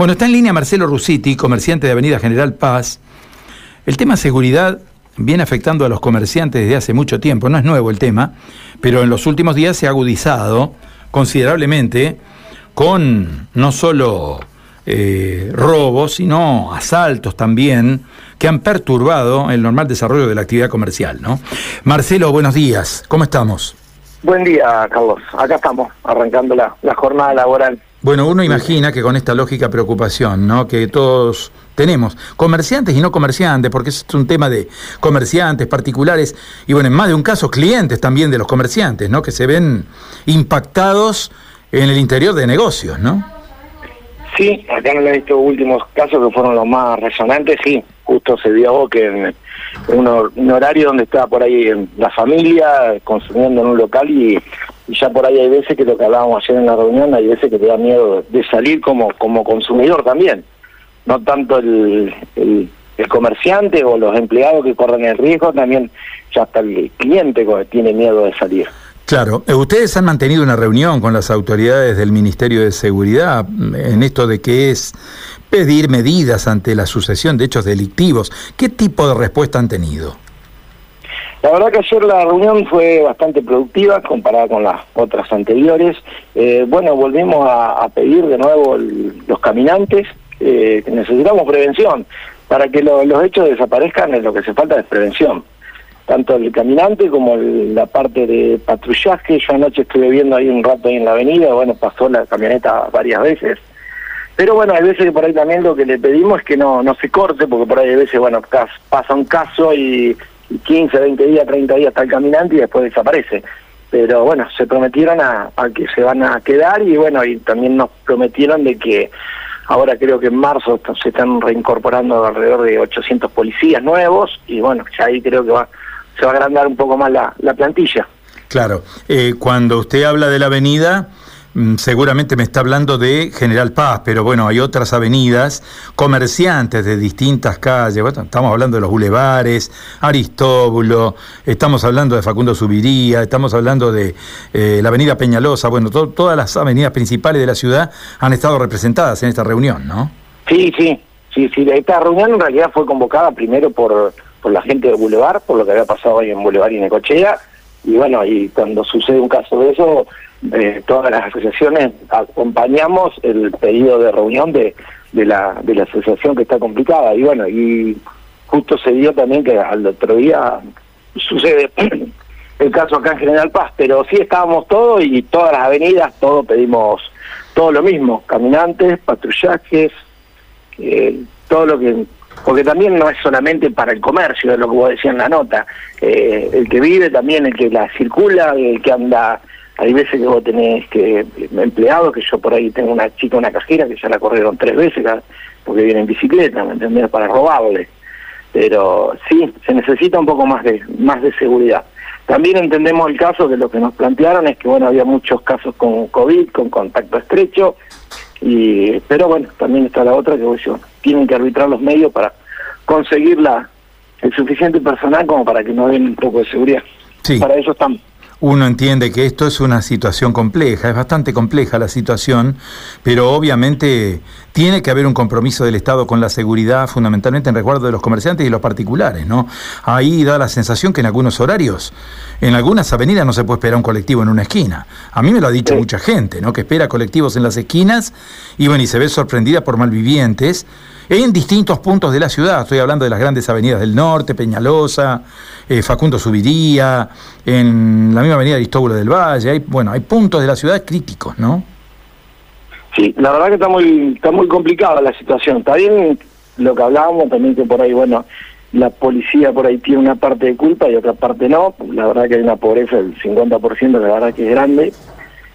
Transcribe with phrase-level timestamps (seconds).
[0.00, 3.00] Bueno, está en línea Marcelo Rusiti, comerciante de Avenida General Paz.
[3.84, 4.78] El tema seguridad
[5.18, 8.32] viene afectando a los comerciantes desde hace mucho tiempo, no es nuevo el tema,
[8.80, 10.72] pero en los últimos días se ha agudizado
[11.10, 12.16] considerablemente
[12.72, 14.40] con no solo
[14.86, 18.00] eh, robos, sino asaltos también,
[18.38, 21.20] que han perturbado el normal desarrollo de la actividad comercial.
[21.20, 21.40] ¿no?
[21.84, 23.76] Marcelo, buenos días, ¿cómo estamos?
[24.22, 25.20] Buen día, Carlos.
[25.36, 27.78] Acá estamos, arrancando la, la jornada laboral.
[28.02, 30.66] Bueno, uno imagina que con esta lógica preocupación, ¿no?
[30.66, 34.68] Que todos tenemos, comerciantes y no comerciantes, porque es un tema de
[35.00, 36.34] comerciantes particulares
[36.66, 39.20] y bueno, en más de un caso clientes también de los comerciantes, ¿no?
[39.20, 39.84] Que se ven
[40.24, 41.30] impactados
[41.72, 43.22] en el interior de negocios, ¿no?
[44.36, 48.88] Sí, acá en estos últimos casos que fueron los más resonantes, sí, justo se dio
[48.88, 49.34] que en,
[49.88, 54.40] un, horario donde estaba por ahí la familia consumiendo en un local y
[54.90, 57.28] y ya por ahí hay veces que lo que hablábamos ayer en la reunión, hay
[57.28, 60.44] veces que te da miedo de salir como, como consumidor también,
[61.06, 62.68] no tanto el, el,
[63.08, 65.90] comerciante o los empleados que corren el riesgo, también
[66.34, 68.68] ya hasta el cliente tiene miedo de salir.
[69.06, 74.02] Claro, eh, ustedes han mantenido una reunión con las autoridades del Ministerio de Seguridad en
[74.02, 74.92] esto de que es
[75.48, 78.30] pedir medidas ante la sucesión de hechos delictivos.
[78.56, 80.16] ¿Qué tipo de respuesta han tenido?
[81.42, 85.96] La verdad que ayer la reunión fue bastante productiva comparada con las otras anteriores.
[86.34, 90.06] Eh, bueno, volvimos a, pedir de nuevo los caminantes,
[90.38, 92.04] eh, necesitamos prevención.
[92.46, 95.42] Para que los hechos desaparezcan, lo que se falta es prevención.
[96.04, 99.38] Tanto el caminante como la parte de patrullaje.
[99.38, 102.88] Yo anoche estuve viendo ahí un rato ahí en la avenida, bueno, pasó la camioneta
[102.92, 103.58] varias veces.
[104.36, 106.82] Pero bueno, hay veces que por ahí también lo que le pedimos es que no,
[106.82, 108.42] no se corte, porque por ahí hay veces, bueno,
[108.90, 110.16] pasa un caso y
[110.64, 113.42] 15, 20 días, 30 días está el caminante y después desaparece.
[113.90, 117.90] Pero bueno, se prometieron a, que se van a quedar y bueno, y también nos
[118.04, 119.10] prometieron de que
[119.66, 124.84] ahora creo que en marzo se están reincorporando alrededor de 800 policías nuevos y bueno,
[124.96, 125.68] ya ahí creo que va,
[126.18, 128.06] se va a agrandar un poco más la, la plantilla.
[128.48, 131.08] Claro, eh, cuando usted habla de la avenida,
[131.78, 135.62] seguramente me está hablando de General Paz, pero bueno, hay otras avenidas,
[135.96, 143.22] comerciantes de distintas calles, estamos hablando de los bulevares, Aristóbulo, estamos hablando de Facundo Subiría,
[143.22, 144.14] estamos hablando de
[144.52, 147.90] eh, la avenida Peñalosa, bueno, todas las avenidas principales de la ciudad
[148.20, 150.10] han estado representadas en esta reunión, ¿no?
[150.48, 151.00] Sí, sí,
[151.34, 155.42] sí, sí, esta reunión en realidad fue convocada primero por, por la gente del Boulevard,
[155.42, 157.38] por lo que había pasado ahí en Boulevard y Necochea,
[157.82, 160.06] y bueno, y cuando sucede un caso de eso
[160.52, 164.74] eh, todas las asociaciones acompañamos el pedido de reunión de,
[165.12, 167.14] de, la, de la asociación que está complicada.
[167.14, 167.96] Y bueno, y
[168.46, 170.60] justo se dio también que al otro día
[171.16, 171.70] sucede
[172.58, 176.46] el caso acá en General Paz, pero sí estábamos todos y todas las avenidas, todos
[176.46, 177.00] pedimos
[177.54, 179.92] todo lo mismo, caminantes, patrullajes,
[180.78, 182.04] eh, todo lo que...
[182.44, 185.28] Porque también no es solamente para el comercio, es lo que vos decías en la
[185.28, 185.66] nota,
[186.00, 189.42] eh, el que vive también, el que la circula, el que anda
[189.80, 191.24] hay veces que vos tenés que
[191.56, 194.76] empleados, que yo por ahí tengo una chica, una cajera, que ya la corrieron tres
[194.76, 195.02] veces
[195.64, 197.08] porque viene en bicicleta, ¿me entendés?
[197.08, 197.88] Para robarle.
[198.52, 201.82] Pero sí, se necesita un poco más de, más de seguridad.
[202.26, 205.74] También entendemos el caso de lo que nos plantearon es que bueno había muchos casos
[205.76, 207.76] con COVID, con contacto estrecho,
[208.42, 212.34] y pero bueno, también está la otra que bueno, tienen que arbitrar los medios para
[212.84, 213.66] conseguir la,
[214.20, 216.82] el suficiente personal como para que nos den un poco de seguridad.
[217.38, 218.00] Para eso estamos
[218.40, 222.56] uno entiende que esto es una situación compleja, es bastante compleja la situación,
[223.02, 224.20] pero obviamente
[224.52, 228.00] tiene que haber un compromiso del Estado con la seguridad, fundamentalmente en resguardo de los
[228.00, 229.46] comerciantes y los particulares, ¿no?
[229.84, 231.92] Ahí da la sensación que en algunos horarios,
[232.40, 234.86] en algunas avenidas no se puede esperar un colectivo en una esquina.
[235.12, 236.52] A mí me lo ha dicho mucha gente, ¿no?
[236.52, 238.14] Que espera colectivos en las esquinas
[238.56, 240.66] y bueno, y se ve sorprendida por malvivientes
[241.10, 242.62] en distintos puntos de la ciudad.
[242.62, 245.22] Estoy hablando de las grandes avenidas del norte, Peñalosa,
[245.68, 247.08] eh, Facundo Subiría,
[247.44, 249.50] en la misma avenida Aristóbulo del Valle.
[249.50, 251.64] Hay, bueno, hay puntos de la ciudad críticos, ¿no?
[252.94, 255.58] Sí, la verdad que está muy, está muy complicada la situación.
[255.58, 256.16] Está bien
[256.58, 258.24] lo que hablábamos también que por ahí, bueno,
[258.72, 261.74] la policía por ahí tiene una parte de culpa y otra parte no.
[261.92, 264.92] La verdad que hay una pobreza del 50%, la verdad que es grande.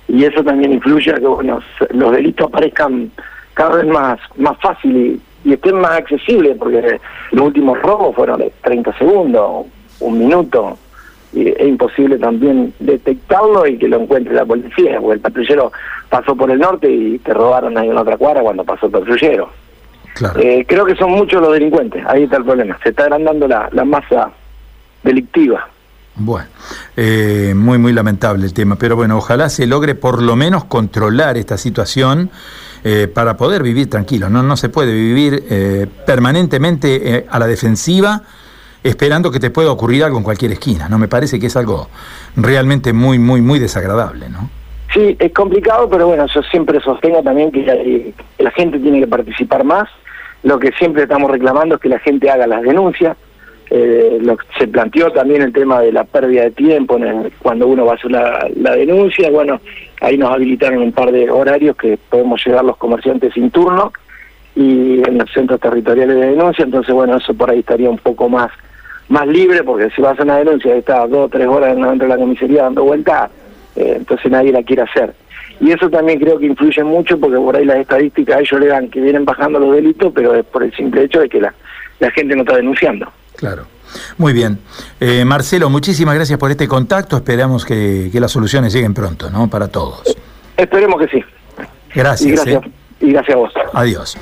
[0.09, 1.61] Y eso también influye a que bueno,
[1.91, 3.09] los delitos aparezcan
[3.53, 6.99] cada vez más, más fácil y estén más accesibles, porque
[7.31, 9.67] los últimos robos fueron de 30 segundos,
[9.99, 10.77] un minuto,
[11.31, 15.71] y es imposible también detectarlo y que lo encuentre la policía, porque el patrullero
[16.09, 19.49] pasó por el norte y te robaron ahí en otra cuadra cuando pasó el patrullero.
[20.37, 23.69] Eh, creo que son muchos los delincuentes, ahí está el problema, se está agrandando la,
[23.71, 24.31] la masa
[25.03, 25.67] delictiva.
[26.15, 26.47] Bueno,
[26.95, 31.37] eh, muy, muy lamentable el tema, pero bueno, ojalá se logre por lo menos controlar
[31.37, 32.31] esta situación
[32.87, 34.29] eh, para poder vivir tranquilo.
[34.29, 38.21] No, no se puede vivir eh, permanentemente eh, a la defensiva
[38.83, 40.87] esperando que te pueda ocurrir algo en cualquier esquina.
[40.87, 41.87] No me parece que es algo
[42.35, 44.51] realmente muy, muy, muy desagradable, ¿no?
[44.93, 49.63] Sí, es complicado, pero bueno, yo siempre sostengo también que la, gente tiene que participar
[49.63, 49.89] más.
[50.43, 53.17] Lo que siempre estamos reclamando es que la gente haga las denuncias.
[53.71, 56.99] Eh, lo, se planteó también el tema de la pérdida de tiempo
[57.41, 59.31] cuando uno va a hacer la, denuncia.
[59.31, 59.59] Bueno,
[60.05, 63.91] ahí nos habilitaron un par de horarios que podemos llegar los comerciantes sin turno
[64.55, 66.63] y en los centros territoriales de denuncia.
[66.63, 68.51] Entonces, bueno, eso por ahí estaría un poco más
[69.07, 71.95] más libre, porque si vas a una denuncia y estás dos o tres horas dentro
[71.95, 73.29] de la comisaría dando vueltas,
[73.75, 75.13] eh, entonces nadie la quiere hacer.
[75.59, 78.67] Y eso también creo que influye mucho, porque por ahí las estadísticas a ellos le
[78.67, 81.53] dan que vienen bajando los delitos, pero es por el simple hecho de que la,
[81.99, 83.11] la gente no está denunciando.
[83.35, 83.65] Claro.
[84.17, 84.59] Muy bien.
[84.99, 87.17] Eh, Marcelo, muchísimas gracias por este contacto.
[87.17, 89.49] Esperamos que, que, las soluciones lleguen pronto, ¿no?
[89.49, 90.01] Para todos.
[90.57, 91.23] esperemos que sí.
[91.93, 92.29] Gracias.
[92.29, 92.71] Y gracias, ¿eh?
[92.99, 93.53] y gracias a vos.
[93.73, 94.17] Adiós.